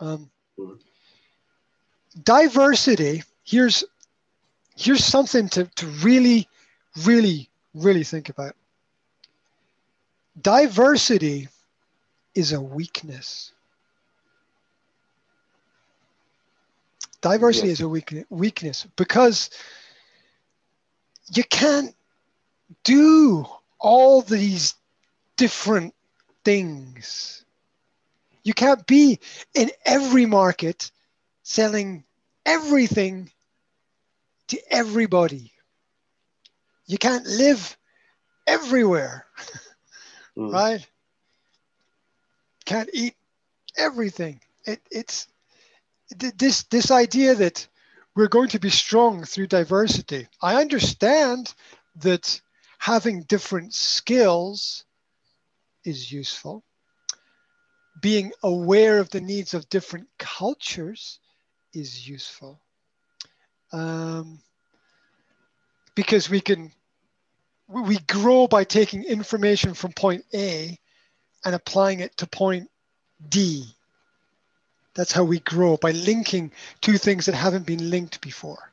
Um, 0.00 0.30
diversity. 2.22 3.22
Here's 3.44 3.84
here's 4.76 5.04
something 5.04 5.48
to, 5.50 5.64
to 5.76 5.86
really, 5.86 6.48
really, 7.04 7.48
really 7.74 8.04
think 8.04 8.28
about. 8.28 8.54
Diversity 10.40 11.48
is 12.34 12.52
a 12.52 12.60
weakness. 12.60 13.52
Diversity 17.20 17.68
Yes. 17.68 17.78
is 17.78 17.80
a 17.80 17.88
weak, 17.88 18.14
weakness 18.30 18.86
because 18.96 19.50
you 21.32 21.42
can't 21.44 21.94
do 22.84 23.46
all 23.78 24.22
these 24.22 24.74
different 25.36 25.94
things. 26.44 27.44
You 28.42 28.54
can't 28.54 28.86
be 28.86 29.20
in 29.54 29.70
every 29.84 30.26
market 30.26 30.90
selling 31.42 32.04
everything 32.44 33.30
to 34.48 34.60
everybody. 34.70 35.52
You 36.86 36.98
can't 36.98 37.26
live 37.26 37.76
everywhere, 38.46 39.26
Mm. 40.36 40.52
right? 40.52 40.86
Can't 42.64 42.90
eat 42.92 43.14
everything. 43.76 44.40
It, 44.64 44.80
it's 44.90 45.28
this 46.10 46.62
this 46.64 46.90
idea 46.90 47.34
that 47.34 47.66
we're 48.14 48.28
going 48.28 48.48
to 48.50 48.58
be 48.60 48.70
strong 48.70 49.24
through 49.24 49.46
diversity. 49.48 50.28
I 50.42 50.60
understand 50.60 51.54
that 51.96 52.40
having 52.78 53.22
different 53.22 53.74
skills 53.74 54.84
is 55.84 56.10
useful. 56.12 56.64
Being 58.00 58.32
aware 58.42 58.98
of 58.98 59.10
the 59.10 59.20
needs 59.20 59.54
of 59.54 59.68
different 59.68 60.08
cultures 60.18 61.18
is 61.72 62.08
useful. 62.08 62.60
Um, 63.72 64.40
because 65.94 66.30
we 66.30 66.40
can 66.40 66.72
we 67.68 67.98
grow 67.98 68.46
by 68.46 68.64
taking 68.64 69.04
information 69.04 69.74
from 69.74 69.92
point 69.92 70.24
A 70.32 70.78
and 71.44 71.54
applying 71.54 72.00
it 72.00 72.16
to 72.18 72.26
point 72.26 72.70
D. 73.28 73.64
That's 74.94 75.12
how 75.12 75.24
we 75.24 75.40
grow 75.40 75.76
by 75.76 75.92
linking 75.92 76.50
two 76.80 76.98
things 76.98 77.26
that 77.26 77.34
haven't 77.34 77.66
been 77.66 77.90
linked 77.90 78.20
before. 78.20 78.72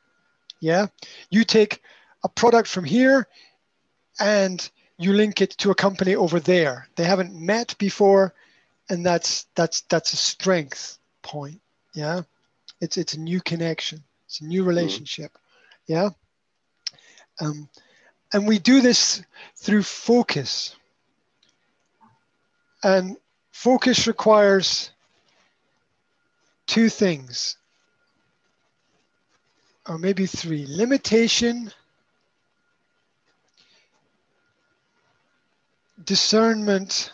Yeah, 0.59 0.87
you 1.29 1.43
take 1.43 1.81
a 2.23 2.29
product 2.29 2.69
from 2.69 2.85
here 2.85 3.27
and 4.19 4.67
you 4.97 5.13
link 5.13 5.41
it 5.41 5.51
to 5.57 5.71
a 5.71 5.75
company 5.75 6.15
over 6.15 6.39
there. 6.39 6.87
They 6.95 7.03
haven't 7.03 7.35
met 7.35 7.75
before, 7.77 8.33
and 8.89 9.05
that's 9.05 9.47
that's 9.55 9.81
that's 9.81 10.14
a 10.14 10.17
strength 10.17 11.00
point. 11.22 11.59
Yeah, 11.94 12.22
it's 12.81 12.97
it's 12.97 13.14
a 13.14 13.19
new 13.19 13.41
connection. 13.41 14.03
It's 14.28 14.41
a 14.41 14.45
new 14.45 14.64
relationship. 14.64 15.38
Yeah, 15.88 16.09
um, 17.39 17.69
and 18.33 18.47
we 18.47 18.59
do 18.59 18.81
this 18.81 19.23
through 19.56 19.83
focus. 19.83 20.75
And 22.83 23.17
focus 23.52 24.06
requires 24.08 24.91
two 26.67 26.89
things, 26.89 27.58
or 29.88 29.97
maybe 29.97 30.28
three 30.28 30.66
limitation, 30.67 31.72
discernment, 36.03 37.11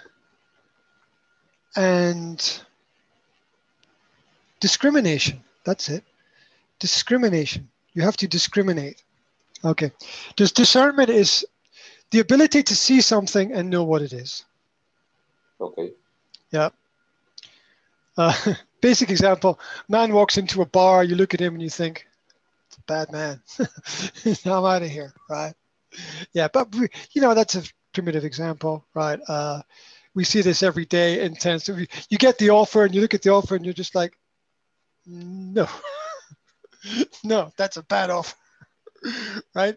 and 1.75 2.61
discrimination. 4.59 5.43
That's 5.63 5.89
it. 5.89 6.03
Discrimination. 6.79 7.69
You 7.93 8.01
have 8.03 8.17
to 8.17 8.27
discriminate. 8.27 9.03
Okay. 9.63 9.91
Just 10.35 10.55
discernment 10.55 11.09
is 11.09 11.45
the 12.11 12.19
ability 12.19 12.63
to 12.63 12.75
see 12.75 13.01
something 13.01 13.53
and 13.53 13.69
know 13.69 13.83
what 13.83 14.01
it 14.01 14.13
is. 14.13 14.45
Okay. 15.59 15.91
Yeah. 16.51 16.69
Uh, 18.17 18.33
basic 18.81 19.09
example 19.09 19.59
man 19.87 20.11
walks 20.11 20.37
into 20.37 20.61
a 20.61 20.65
bar, 20.65 21.03
you 21.03 21.15
look 21.15 21.33
at 21.33 21.39
him 21.39 21.53
and 21.53 21.61
you 21.61 21.69
think, 21.69 22.07
it's 22.67 22.77
a 22.77 22.81
bad 22.81 23.11
man. 23.11 23.41
I'm 24.45 24.65
out 24.65 24.81
of 24.81 24.89
here, 24.89 25.13
right? 25.29 25.53
Yeah, 26.33 26.47
but 26.47 26.73
we, 26.73 26.87
you 27.11 27.21
know, 27.21 27.33
that's 27.33 27.55
a 27.55 27.63
primitive 27.93 28.23
example, 28.23 28.85
right? 28.93 29.19
Uh, 29.27 29.61
we 30.13 30.23
see 30.23 30.41
this 30.41 30.63
every 30.63 30.85
day 30.85 31.23
intense. 31.23 31.67
You 31.67 31.87
you 32.09 32.17
get 32.17 32.37
the 32.37 32.49
offer 32.49 32.83
and 32.83 32.93
you 32.93 33.01
look 33.01 33.13
at 33.13 33.21
the 33.21 33.31
offer 33.31 33.55
and 33.55 33.65
you're 33.65 33.73
just 33.73 33.95
like, 33.95 34.17
no, 35.05 35.67
no, 37.23 37.51
that's 37.57 37.77
a 37.77 37.83
bad 37.83 38.09
offer, 38.09 38.35
right? 39.55 39.75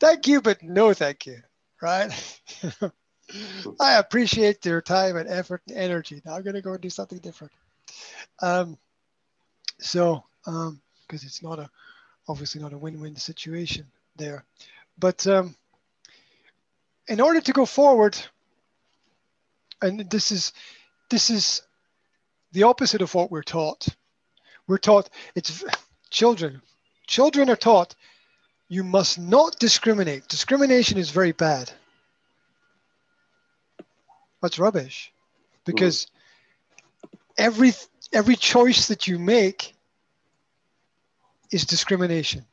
Thank 0.00 0.26
you, 0.28 0.40
but 0.40 0.62
no 0.62 0.94
thank 0.94 1.26
you, 1.26 1.38
right? 1.82 2.10
I 3.80 3.98
appreciate 3.98 4.64
your 4.64 4.80
time 4.80 5.16
and 5.16 5.28
effort 5.28 5.62
and 5.68 5.76
energy. 5.76 6.22
Now 6.24 6.36
I'm 6.36 6.42
going 6.42 6.54
to 6.54 6.62
go 6.62 6.72
and 6.72 6.80
do 6.80 6.90
something 6.90 7.18
different. 7.18 7.52
Um, 8.42 8.78
so, 9.78 10.24
because 10.44 11.24
it's 11.24 11.42
not 11.42 11.58
a, 11.58 11.70
obviously 12.28 12.60
not 12.60 12.72
a 12.72 12.78
win-win 12.78 13.16
situation 13.16 13.86
there, 14.16 14.44
but 14.98 15.26
um, 15.26 15.54
in 17.08 17.20
order 17.20 17.40
to 17.40 17.52
go 17.52 17.66
forward, 17.66 18.16
and 19.82 20.08
this 20.10 20.30
is, 20.32 20.52
this 21.08 21.30
is 21.30 21.62
the 22.52 22.64
opposite 22.64 23.02
of 23.02 23.14
what 23.14 23.30
we're 23.30 23.42
taught. 23.42 23.88
We're 24.66 24.78
taught 24.78 25.10
it's 25.34 25.64
children. 26.10 26.62
Children 27.06 27.50
are 27.50 27.56
taught 27.56 27.94
you 28.68 28.84
must 28.84 29.18
not 29.18 29.58
discriminate. 29.58 30.28
Discrimination 30.28 30.96
is 30.96 31.10
very 31.10 31.32
bad. 31.32 31.72
That's 34.40 34.58
rubbish, 34.58 35.12
because 35.66 36.06
every 37.36 37.72
every 38.12 38.36
choice 38.36 38.88
that 38.88 39.06
you 39.06 39.18
make 39.18 39.74
is 41.50 41.66
discrimination. 41.66 42.46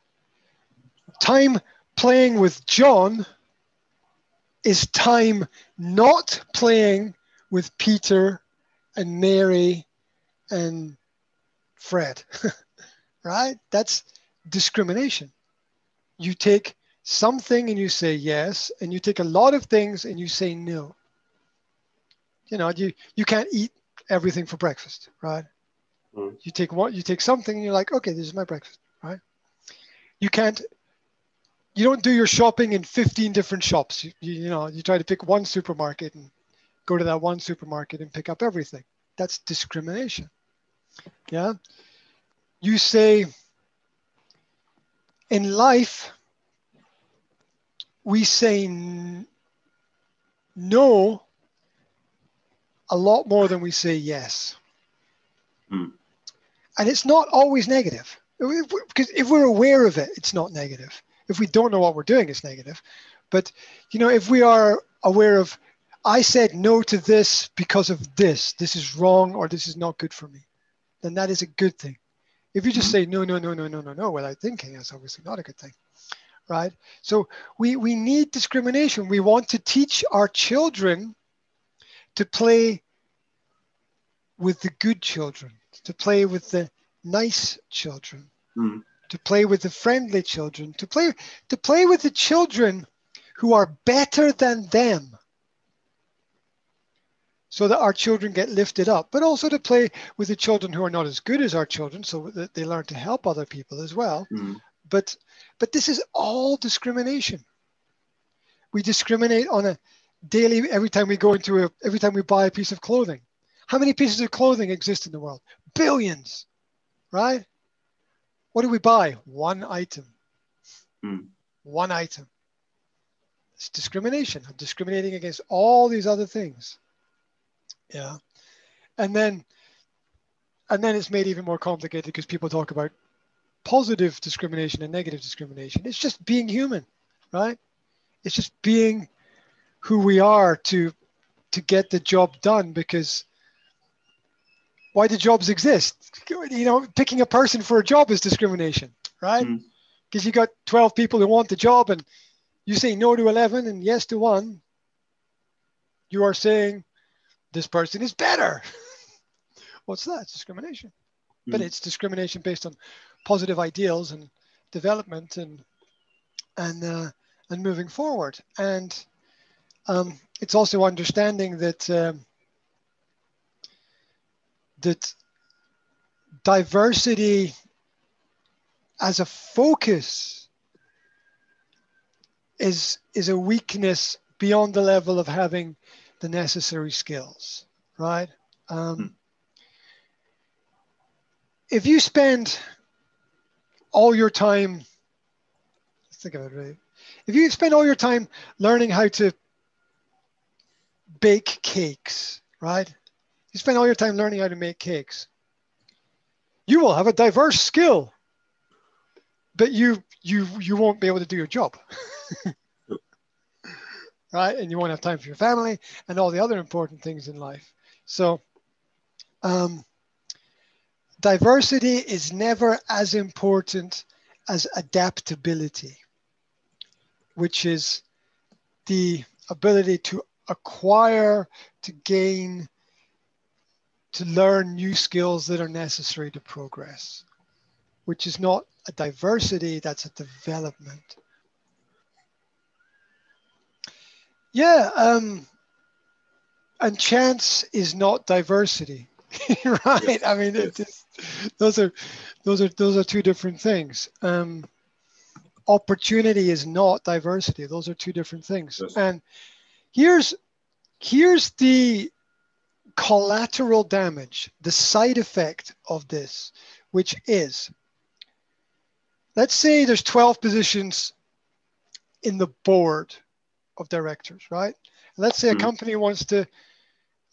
Time 1.20 1.60
playing 1.96 2.40
with 2.40 2.66
John 2.66 3.24
is 4.64 4.86
time 4.88 5.46
not 5.78 6.44
playing 6.52 7.14
with 7.50 7.76
Peter 7.78 8.40
and 8.96 9.20
Mary 9.20 9.86
and 10.50 10.96
Fred, 11.74 12.22
right? 13.24 13.56
That's 13.70 14.04
discrimination. 14.48 15.32
You 16.18 16.34
take 16.34 16.74
something 17.02 17.70
and 17.70 17.78
you 17.78 17.88
say 17.88 18.14
yes, 18.14 18.70
and 18.80 18.92
you 18.92 18.98
take 18.98 19.18
a 19.18 19.24
lot 19.24 19.54
of 19.54 19.64
things 19.64 20.04
and 20.04 20.18
you 20.18 20.28
say 20.28 20.54
no. 20.54 20.94
You 22.48 22.58
know, 22.58 22.70
you, 22.74 22.92
you 23.14 23.24
can't 23.24 23.48
eat 23.52 23.72
everything 24.10 24.46
for 24.46 24.56
breakfast, 24.56 25.10
right? 25.22 25.44
Mm. 26.16 26.36
You 26.42 26.52
take 26.52 26.72
one, 26.72 26.92
you 26.92 27.02
take 27.02 27.20
something 27.20 27.54
and 27.54 27.64
you're 27.64 27.72
like, 27.72 27.92
okay, 27.92 28.12
this 28.12 28.26
is 28.26 28.34
my 28.34 28.44
breakfast, 28.44 28.78
right? 29.02 29.20
You 30.20 30.30
can't, 30.30 30.60
you 31.74 31.84
don't 31.84 32.02
do 32.02 32.10
your 32.10 32.26
shopping 32.26 32.72
in 32.72 32.82
15 32.82 33.32
different 33.32 33.62
shops. 33.62 34.02
You, 34.02 34.12
you, 34.20 34.32
you 34.32 34.48
know, 34.48 34.66
you 34.66 34.82
try 34.82 34.98
to 34.98 35.04
pick 35.04 35.24
one 35.24 35.44
supermarket 35.44 36.14
and 36.14 36.30
go 36.88 36.96
to 36.96 37.04
that 37.04 37.20
one 37.20 37.38
supermarket 37.38 38.00
and 38.00 38.10
pick 38.12 38.30
up 38.30 38.42
everything. 38.42 38.82
That's 39.18 39.38
discrimination. 39.40 40.30
Yeah. 41.30 41.52
You 42.62 42.78
say, 42.78 43.26
in 45.28 45.52
life, 45.52 46.10
we 48.04 48.24
say 48.24 48.66
no 50.56 51.22
a 52.90 52.96
lot 52.96 53.28
more 53.28 53.48
than 53.48 53.60
we 53.60 53.70
say 53.70 53.94
yes. 53.94 54.56
Hmm. 55.68 55.90
And 56.78 56.88
it's 56.88 57.04
not 57.04 57.28
always 57.30 57.68
negative. 57.68 58.18
Because 58.38 59.10
if 59.10 59.28
we're 59.28 59.44
aware 59.44 59.86
of 59.86 59.98
it, 59.98 60.08
it's 60.16 60.32
not 60.32 60.52
negative. 60.52 61.02
If 61.28 61.38
we 61.38 61.46
don't 61.46 61.70
know 61.70 61.80
what 61.80 61.94
we're 61.94 62.02
doing, 62.02 62.30
it's 62.30 62.44
negative. 62.44 62.80
But 63.30 63.52
you 63.90 64.00
know, 64.00 64.08
if 64.08 64.30
we 64.30 64.40
are 64.40 64.82
aware 65.04 65.36
of, 65.36 65.58
I 66.04 66.22
said 66.22 66.54
no 66.54 66.82
to 66.82 66.98
this 66.98 67.48
because 67.56 67.90
of 67.90 68.16
this, 68.16 68.52
this 68.54 68.76
is 68.76 68.96
wrong 68.96 69.34
or 69.34 69.48
this 69.48 69.66
is 69.68 69.76
not 69.76 69.98
good 69.98 70.14
for 70.14 70.28
me, 70.28 70.40
then 71.02 71.14
that 71.14 71.30
is 71.30 71.42
a 71.42 71.46
good 71.46 71.78
thing. 71.78 71.98
If 72.54 72.64
you 72.64 72.72
just 72.72 72.90
say 72.90 73.04
no, 73.04 73.24
no, 73.24 73.38
no, 73.38 73.54
no, 73.54 73.68
no, 73.68 73.80
no, 73.80 73.92
no 73.92 74.10
without 74.10 74.38
thinking, 74.38 74.72
that's 74.72 74.92
obviously 74.92 75.24
not 75.24 75.38
a 75.38 75.42
good 75.42 75.56
thing. 75.56 75.72
Right? 76.48 76.72
So 77.02 77.28
we, 77.58 77.76
we 77.76 77.94
need 77.94 78.30
discrimination. 78.30 79.08
We 79.08 79.20
want 79.20 79.48
to 79.48 79.58
teach 79.58 80.02
our 80.10 80.28
children 80.28 81.14
to 82.14 82.24
play 82.24 82.82
with 84.38 84.60
the 84.60 84.70
good 84.78 85.02
children, 85.02 85.52
to 85.84 85.92
play 85.92 86.24
with 86.24 86.50
the 86.50 86.70
nice 87.04 87.58
children, 87.70 88.30
Mm. 88.56 88.82
to 89.10 89.18
play 89.20 89.44
with 89.44 89.62
the 89.62 89.70
friendly 89.70 90.22
children, 90.22 90.72
to 90.74 90.86
play 90.86 91.12
to 91.48 91.56
play 91.56 91.86
with 91.86 92.02
the 92.02 92.10
children 92.10 92.86
who 93.36 93.52
are 93.52 93.76
better 93.84 94.32
than 94.32 94.66
them. 94.68 95.16
So 97.50 97.68
that 97.68 97.78
our 97.78 97.92
children 97.92 98.32
get 98.32 98.48
lifted 98.48 98.88
up, 98.88 99.08
but 99.10 99.22
also 99.22 99.48
to 99.48 99.58
play 99.58 99.90
with 100.16 100.28
the 100.28 100.36
children 100.36 100.72
who 100.72 100.84
are 100.84 100.90
not 100.90 101.06
as 101.06 101.20
good 101.20 101.40
as 101.40 101.54
our 101.54 101.66
children 101.66 102.04
so 102.04 102.30
that 102.30 102.54
they 102.54 102.64
learn 102.64 102.84
to 102.84 102.94
help 102.94 103.26
other 103.26 103.46
people 103.46 103.80
as 103.80 103.94
well. 103.94 104.26
Mm. 104.32 104.56
But 104.88 105.16
but 105.58 105.72
this 105.72 105.88
is 105.88 106.02
all 106.12 106.56
discrimination. 106.56 107.44
We 108.72 108.82
discriminate 108.82 109.48
on 109.48 109.66
a 109.66 109.78
daily 110.26 110.70
every 110.70 110.90
time 110.90 111.08
we 111.08 111.16
go 111.16 111.34
into 111.34 111.64
a 111.64 111.70
every 111.84 111.98
time 111.98 112.14
we 112.14 112.22
buy 112.22 112.46
a 112.46 112.50
piece 112.50 112.72
of 112.72 112.80
clothing. 112.80 113.20
How 113.66 113.78
many 113.78 113.92
pieces 113.92 114.20
of 114.20 114.30
clothing 114.30 114.70
exist 114.70 115.06
in 115.06 115.12
the 115.12 115.20
world? 115.20 115.40
Billions, 115.74 116.46
right? 117.12 117.44
What 118.52 118.62
do 118.62 118.68
we 118.68 118.78
buy? 118.78 119.12
One 119.24 119.62
item. 119.62 120.06
Mm. 121.04 121.28
One 121.64 121.92
item. 121.92 122.28
It's 123.56 123.68
discrimination. 123.70 124.42
I'm 124.48 124.56
discriminating 124.56 125.14
against 125.14 125.40
all 125.48 125.88
these 125.88 126.06
other 126.06 126.26
things. 126.26 126.78
Yeah. 127.92 128.16
And 128.96 129.14
then 129.14 129.44
and 130.70 130.84
then 130.84 130.96
it's 130.96 131.10
made 131.10 131.26
even 131.26 131.44
more 131.44 131.58
complicated 131.58 132.06
because 132.06 132.26
people 132.26 132.48
talk 132.48 132.70
about 132.70 132.90
positive 133.64 134.20
discrimination 134.20 134.82
and 134.82 134.92
negative 134.92 135.20
discrimination. 135.20 135.82
It's 135.84 135.98
just 135.98 136.24
being 136.24 136.48
human, 136.48 136.84
right? 137.32 137.58
It's 138.24 138.34
just 138.34 138.52
being 138.62 139.08
who 139.80 139.98
we 140.00 140.20
are 140.20 140.56
to 140.56 140.92
to 141.52 141.60
get 141.62 141.90
the 141.90 142.00
job 142.00 142.40
done 142.42 142.72
because 142.72 143.24
why 144.92 145.06
do 145.06 145.16
jobs 145.16 145.48
exist? 145.48 145.94
You 146.28 146.64
know, 146.64 146.86
picking 146.96 147.20
a 147.20 147.26
person 147.26 147.62
for 147.62 147.78
a 147.78 147.84
job 147.84 148.10
is 148.10 148.20
discrimination, 148.20 148.92
right? 149.22 149.46
Because 150.10 150.22
mm. 150.22 150.26
you 150.26 150.32
got 150.32 150.48
12 150.66 150.94
people 150.94 151.20
who 151.20 151.28
want 151.28 151.48
the 151.48 151.56
job 151.56 151.90
and 151.90 152.04
you 152.64 152.74
say 152.74 152.96
no 152.96 153.16
to 153.16 153.28
11 153.28 153.66
and 153.66 153.82
yes 153.82 154.06
to 154.06 154.18
one. 154.18 154.60
You 156.10 156.24
are 156.24 156.34
saying 156.34 156.84
this 157.52 157.66
person 157.66 158.02
is 158.02 158.14
better. 158.14 158.62
What's 159.86 160.04
that? 160.04 160.22
It's 160.22 160.32
discrimination. 160.32 160.92
Mm. 161.48 161.52
But 161.52 161.60
it's 161.60 161.80
discrimination 161.80 162.42
based 162.42 162.66
on 162.66 162.74
positive 163.24 163.58
ideals 163.58 164.12
and 164.12 164.28
development 164.70 165.36
and 165.36 165.64
and 166.56 166.84
uh, 166.84 167.10
and 167.50 167.62
moving 167.62 167.88
forward. 167.88 168.38
And 168.58 168.94
um, 169.86 170.18
it's 170.40 170.54
also 170.54 170.84
understanding 170.84 171.58
that 171.58 171.88
um, 171.88 172.24
that 174.80 175.14
diversity 176.44 177.54
as 179.00 179.20
a 179.20 179.26
focus 179.26 180.48
is 182.58 182.98
is 183.14 183.28
a 183.28 183.38
weakness 183.38 184.18
beyond 184.38 184.74
the 184.74 184.82
level 184.82 185.18
of 185.18 185.26
having 185.26 185.76
the 186.20 186.28
necessary 186.28 186.90
skills, 186.90 187.64
right? 187.98 188.28
Um, 188.68 188.96
hmm. 188.96 189.06
If 191.70 191.86
you 191.86 192.00
spend 192.00 192.58
all 193.92 194.14
your 194.14 194.30
time, 194.30 194.78
let's 196.06 196.22
think 196.22 196.34
of 196.34 196.42
it 196.42 196.56
right. 196.56 196.76
If 197.26 197.34
you 197.34 197.50
spend 197.50 197.74
all 197.74 197.84
your 197.84 197.94
time 197.94 198.28
learning 198.58 198.90
how 198.90 199.08
to 199.08 199.32
bake 201.20 201.58
cakes, 201.62 202.40
right? 202.60 202.92
You 203.52 203.58
spend 203.58 203.78
all 203.78 203.86
your 203.86 203.94
time 203.94 204.16
learning 204.16 204.40
how 204.40 204.48
to 204.48 204.56
make 204.56 204.78
cakes. 204.78 205.28
You 206.66 206.80
will 206.80 206.94
have 206.94 207.06
a 207.06 207.12
diverse 207.12 207.60
skill, 207.60 208.12
but 209.56 209.72
you 209.72 210.02
you 210.22 210.46
you 210.60 210.76
won't 210.76 211.00
be 211.00 211.06
able 211.06 211.20
to 211.20 211.26
do 211.26 211.36
your 211.36 211.46
job. 211.46 211.76
right? 214.32 214.56
And 214.56 214.70
you 214.70 214.78
won't 214.78 214.90
have 214.90 215.00
time 215.00 215.18
for 215.18 215.26
your 215.26 215.36
family 215.36 215.78
and 216.08 216.18
all 216.18 216.30
the 216.30 216.42
other 216.42 216.58
important 216.58 217.02
things 217.02 217.28
in 217.28 217.38
life. 217.38 217.72
So 218.04 218.40
um, 219.42 219.84
diversity 221.20 221.96
is 221.96 222.32
never 222.32 222.78
as 222.88 223.14
important 223.14 224.04
as 224.48 224.66
adaptability, 224.76 225.96
which 227.34 227.66
is 227.66 228.02
the 228.86 229.24
ability 229.50 229.98
to 229.98 230.22
acquire, 230.48 231.48
to 231.82 231.92
gain, 231.92 232.68
to 234.12 234.24
learn 234.24 234.74
new 234.74 234.94
skills 234.94 235.46
that 235.46 235.60
are 235.60 235.68
necessary 235.68 236.30
to 236.30 236.40
progress, 236.40 237.24
which 238.06 238.26
is 238.26 238.40
not 238.40 238.64
a 238.88 238.92
diversity, 238.92 239.80
that's 239.80 240.06
a 240.06 240.10
development. 240.10 241.16
Yeah, 244.52 244.90
um, 244.96 245.46
and 246.80 246.98
chance 246.98 247.64
is 247.72 247.94
not 247.94 248.26
diversity, 248.26 249.08
right? 249.64 250.20
I 250.26 250.34
mean, 250.34 250.54
yes. 250.54 251.04
those 251.58 251.78
are 251.78 251.92
those 252.44 252.60
are 252.60 252.68
those 252.68 252.96
are 252.96 253.04
two 253.04 253.22
different 253.22 253.60
things. 253.60 254.08
Um, 254.22 254.64
opportunity 255.66 256.50
is 256.50 256.66
not 256.66 257.04
diversity; 257.04 257.66
those 257.66 257.88
are 257.88 257.94
two 257.94 258.12
different 258.12 258.44
things. 258.44 258.80
Yes. 258.82 258.96
And 258.96 259.22
here's 259.92 260.34
here's 261.00 261.50
the 261.50 262.10
collateral 262.96 263.84
damage, 263.84 264.50
the 264.60 264.72
side 264.72 265.18
effect 265.18 265.74
of 265.88 266.08
this, 266.08 266.52
which 266.90 267.14
is, 267.26 267.70
let's 269.36 269.54
say 269.54 269.84
there's 269.84 270.02
12 270.02 270.40
positions 270.40 271.12
in 272.24 272.38
the 272.38 272.48
board 272.64 273.14
of 273.78 273.88
directors, 273.88 274.44
right? 274.50 274.74
Let's 275.16 275.38
say 275.38 275.48
a 275.48 275.52
mm-hmm. 275.52 275.60
company 275.60 275.96
wants 275.96 276.24
to, 276.26 276.46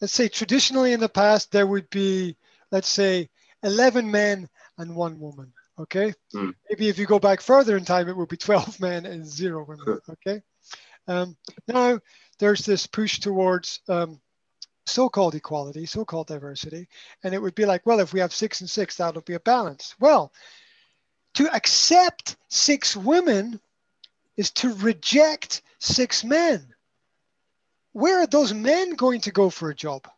let's 0.00 0.12
say 0.12 0.28
traditionally 0.28 0.92
in 0.92 1.00
the 1.00 1.08
past, 1.08 1.52
there 1.52 1.66
would 1.66 1.88
be, 1.90 2.36
let's 2.70 2.88
say, 2.88 3.28
11 3.62 4.10
men 4.10 4.48
and 4.78 4.94
one 4.94 5.18
woman. 5.18 5.52
Okay. 5.78 6.14
Mm. 6.34 6.54
Maybe 6.70 6.88
if 6.88 6.98
you 6.98 7.06
go 7.06 7.18
back 7.18 7.40
further 7.40 7.76
in 7.76 7.84
time, 7.84 8.08
it 8.08 8.16
would 8.16 8.28
be 8.28 8.36
12 8.36 8.80
men 8.80 9.06
and 9.06 9.26
zero 9.26 9.64
women. 9.66 10.00
Okay. 10.08 10.42
Um, 11.08 11.36
now 11.68 12.00
there's 12.38 12.64
this 12.64 12.86
push 12.86 13.20
towards 13.20 13.80
um, 13.88 14.20
so-called 14.86 15.34
equality, 15.34 15.86
so-called 15.86 16.26
diversity, 16.26 16.88
and 17.22 17.34
it 17.34 17.42
would 17.42 17.54
be 17.54 17.64
like, 17.64 17.84
well, 17.86 18.00
if 18.00 18.12
we 18.12 18.20
have 18.20 18.32
six 18.32 18.60
and 18.60 18.70
six, 18.70 18.96
that'll 18.96 19.22
be 19.22 19.34
a 19.34 19.40
balance. 19.40 19.94
Well, 20.00 20.32
to 21.34 21.54
accept 21.54 22.36
six 22.48 22.96
women 22.96 23.60
is 24.36 24.50
to 24.52 24.74
reject 24.74 25.62
six 25.78 26.24
men. 26.24 26.66
Where 27.92 28.20
are 28.20 28.26
those 28.26 28.52
men 28.52 28.94
going 28.94 29.22
to 29.22 29.32
go 29.32 29.50
for 29.50 29.70
a 29.70 29.74
job? 29.74 30.08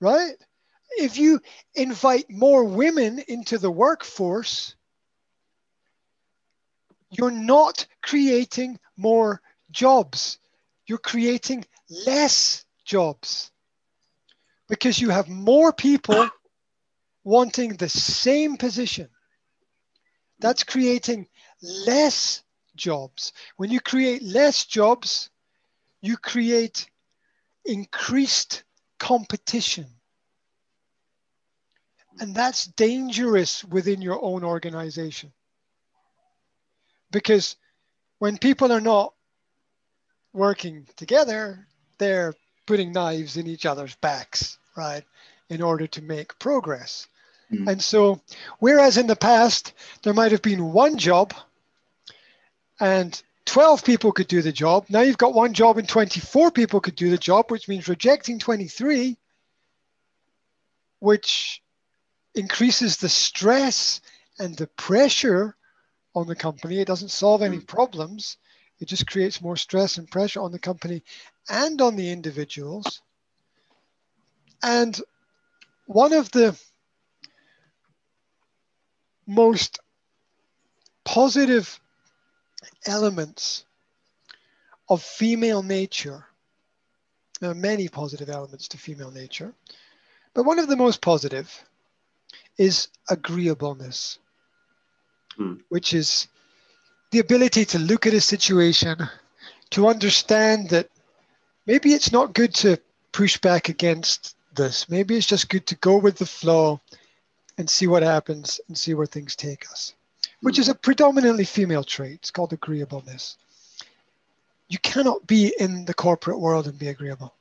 Right? 0.00 0.34
If 0.98 1.16
you 1.16 1.40
invite 1.74 2.30
more 2.30 2.64
women 2.64 3.18
into 3.26 3.58
the 3.58 3.70
workforce, 3.70 4.76
you're 7.10 7.30
not 7.30 7.86
creating 8.02 8.78
more 8.96 9.40
jobs. 9.70 10.38
You're 10.86 10.98
creating 10.98 11.64
less 12.06 12.64
jobs 12.84 13.50
because 14.68 15.00
you 15.00 15.10
have 15.10 15.28
more 15.28 15.72
people 15.72 16.28
wanting 17.24 17.76
the 17.76 17.88
same 17.88 18.56
position. 18.56 19.08
That's 20.40 20.64
creating 20.64 21.28
less 21.86 22.41
jobs. 22.76 23.32
When 23.56 23.70
you 23.70 23.80
create 23.80 24.22
less 24.22 24.64
jobs, 24.64 25.30
you 26.00 26.16
create 26.16 26.88
increased 27.64 28.64
competition. 28.98 29.86
And 32.18 32.34
that's 32.34 32.66
dangerous 32.66 33.64
within 33.64 34.02
your 34.02 34.22
own 34.22 34.44
organization. 34.44 35.32
Because 37.10 37.56
when 38.18 38.38
people 38.38 38.72
are 38.72 38.80
not 38.80 39.14
working 40.32 40.86
together, 40.96 41.66
they're 41.98 42.34
putting 42.66 42.92
knives 42.92 43.36
in 43.36 43.46
each 43.46 43.66
other's 43.66 43.94
backs, 43.96 44.58
right, 44.76 45.04
in 45.48 45.62
order 45.62 45.86
to 45.86 46.02
make 46.02 46.38
progress. 46.38 47.06
Mm. 47.52 47.70
And 47.70 47.82
so, 47.82 48.20
whereas 48.60 48.96
in 48.96 49.06
the 49.06 49.16
past, 49.16 49.72
there 50.02 50.14
might 50.14 50.32
have 50.32 50.42
been 50.42 50.72
one 50.72 50.96
job 50.96 51.34
and 52.80 53.22
12 53.46 53.84
people 53.84 54.12
could 54.12 54.28
do 54.28 54.42
the 54.42 54.52
job, 54.52 54.86
now 54.88 55.00
you've 55.00 55.18
got 55.18 55.34
one 55.34 55.52
job 55.52 55.78
and 55.78 55.88
24 55.88 56.50
people 56.50 56.80
could 56.80 56.96
do 56.96 57.10
the 57.10 57.18
job, 57.18 57.50
which 57.50 57.68
means 57.68 57.88
rejecting 57.88 58.38
23, 58.38 59.16
which 61.00 61.62
increases 62.34 62.96
the 62.96 63.08
stress 63.08 64.00
and 64.38 64.56
the 64.56 64.68
pressure 64.68 65.56
on 66.14 66.26
the 66.26 66.36
company. 66.36 66.78
It 66.78 66.86
doesn't 66.86 67.10
solve 67.10 67.42
any 67.42 67.58
mm. 67.58 67.66
problems. 67.66 68.36
It 68.78 68.88
just 68.88 69.06
creates 69.06 69.42
more 69.42 69.56
stress 69.56 69.98
and 69.98 70.10
pressure 70.10 70.40
on 70.40 70.52
the 70.52 70.58
company 70.58 71.02
and 71.48 71.80
on 71.80 71.96
the 71.96 72.10
individuals. 72.10 73.02
And 74.62 74.98
one 75.86 76.12
of 76.12 76.30
the 76.30 76.58
most 79.26 79.78
positive 81.04 81.80
elements 82.86 83.64
of 84.88 85.02
female 85.02 85.62
nature 85.62 86.26
There 87.40 87.50
are 87.50 87.54
many 87.54 87.88
positive 87.88 88.30
elements 88.30 88.68
to 88.68 88.78
female 88.78 89.10
nature, 89.10 89.52
but 90.32 90.44
one 90.44 90.60
of 90.60 90.68
the 90.68 90.76
most 90.76 91.00
positive 91.02 91.50
is 92.56 92.88
agreeableness, 93.10 94.18
Hmm. 95.36 95.54
which 95.68 95.92
is 95.92 96.28
the 97.10 97.18
ability 97.18 97.64
to 97.64 97.78
look 97.80 98.06
at 98.06 98.14
a 98.14 98.20
situation, 98.20 98.96
to 99.70 99.88
understand 99.88 100.70
that 100.70 100.88
maybe 101.66 101.94
it's 101.94 102.12
not 102.12 102.32
good 102.34 102.54
to 102.56 102.78
push 103.12 103.38
back 103.38 103.68
against 103.68 104.36
this. 104.54 104.88
Maybe 104.88 105.16
it's 105.16 105.26
just 105.26 105.48
good 105.48 105.66
to 105.66 105.76
go 105.76 105.96
with 105.98 106.18
the 106.18 106.26
flow 106.26 106.80
and 107.58 107.68
see 107.68 107.88
what 107.88 108.04
happens 108.04 108.60
and 108.68 108.78
see 108.78 108.94
where 108.94 109.06
things 109.06 109.34
take 109.34 109.68
us, 109.72 109.94
which 110.42 110.58
is 110.58 110.68
a 110.68 110.74
predominantly 110.74 111.44
female 111.44 111.84
trait. 111.84 112.14
It's 112.14 112.30
called 112.30 112.52
agreeableness. 112.52 113.38
You 114.68 114.78
cannot 114.78 115.26
be 115.26 115.54
in 115.58 115.84
the 115.84 115.94
corporate 115.94 116.40
world 116.40 116.66
and 116.66 116.78
be 116.78 116.88
agreeable 116.88 117.34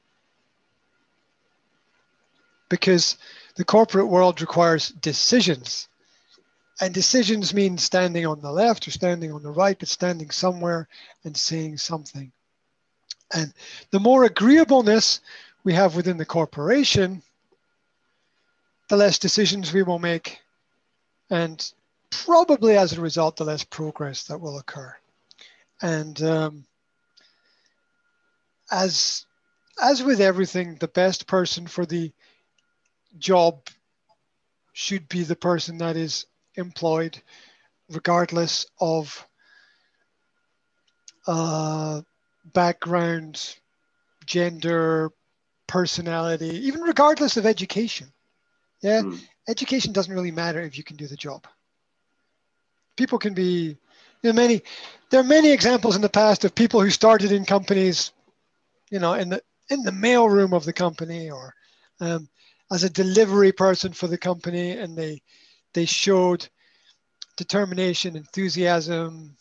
because 2.70 3.18
the 3.56 3.66
corporate 3.66 4.08
world 4.08 4.40
requires 4.40 4.90
decisions. 4.90 5.90
And 6.80 6.94
decisions 6.94 7.54
mean 7.54 7.78
standing 7.78 8.26
on 8.26 8.40
the 8.40 8.52
left 8.52 8.88
or 8.88 8.92
standing 8.92 9.32
on 9.32 9.44
the 9.44 9.52
right, 9.52 9.78
but 9.78 9.90
standing 9.90 10.30
somewhere 10.30 10.88
and 11.24 11.36
saying 11.36 11.78
something. 11.78 12.32
And 13.34 13.54
the 13.92 14.00
more 14.00 14.24
agreeableness 14.24 15.22
we 15.64 15.74
have 15.74 15.96
within 15.96 16.18
the 16.18 16.26
corporation, 16.26 17.22
the 18.90 18.98
less 18.98 19.20
decisions 19.20 19.74
we 19.74 19.84
will 19.84 20.00
make. 20.00 20.40
And 21.30 21.72
probably 22.12 22.78
as 22.78 22.94
a 22.94 23.02
result, 23.02 23.38
the 23.38 23.46
less 23.46 23.64
progress 23.64 24.26
that 24.26 24.40
will 24.40 24.60
occur. 24.60 24.96
And 25.82 26.22
um, 26.22 26.66
as, 28.70 29.26
as 29.82 30.04
with 30.04 30.22
everything, 30.22 30.76
the 30.76 30.88
best 30.88 31.28
person 31.28 31.66
for 31.68 31.86
the 31.86 32.12
job 33.18 33.68
should 34.74 35.10
be 35.10 35.24
the 35.24 35.36
person 35.36 35.80
that 35.80 35.98
is 35.98 36.26
employed, 36.56 37.22
regardless 37.90 38.66
of 38.80 39.28
uh, 41.28 42.02
background, 42.54 43.58
gender, 44.26 45.12
personality, 45.68 46.68
even 46.68 46.82
regardless 46.82 47.38
of 47.38 47.46
education. 47.46 48.12
Yeah, 48.82 49.04
Mm. 49.04 49.20
education 49.48 49.94
doesn't 49.94 50.14
really 50.14 50.32
matter 50.32 50.60
if 50.62 50.78
you 50.78 50.84
can 50.84 50.98
do 50.98 51.08
the 51.08 51.16
job. 51.16 51.46
People 52.96 53.18
can 53.20 53.34
be, 53.34 53.78
you 54.22 54.30
know, 54.30 54.34
many. 54.34 54.62
There 55.10 55.20
are 55.20 55.24
many 55.26 55.52
examples 55.52 55.96
in 55.96 56.02
the 56.02 56.10
past 56.10 56.46
of 56.46 56.56
people 56.56 56.82
who 56.82 56.90
started 56.90 57.32
in 57.32 57.46
companies, 57.46 58.12
you 58.90 59.00
know, 59.00 59.14
in 59.14 59.30
the 59.30 59.42
in 59.70 59.84
the 59.84 59.92
mailroom 59.92 60.54
of 60.54 60.66
the 60.66 60.74
company 60.74 61.30
or 61.30 61.54
um, 62.00 62.28
as 62.72 62.84
a 62.84 62.90
delivery 62.90 63.52
person 63.52 63.94
for 63.94 64.08
the 64.08 64.18
company, 64.18 64.72
and 64.72 64.98
they 64.98 65.22
they 65.74 65.86
showed 65.86 66.48
determination, 67.38 68.16
enthusiasm, 68.16 69.36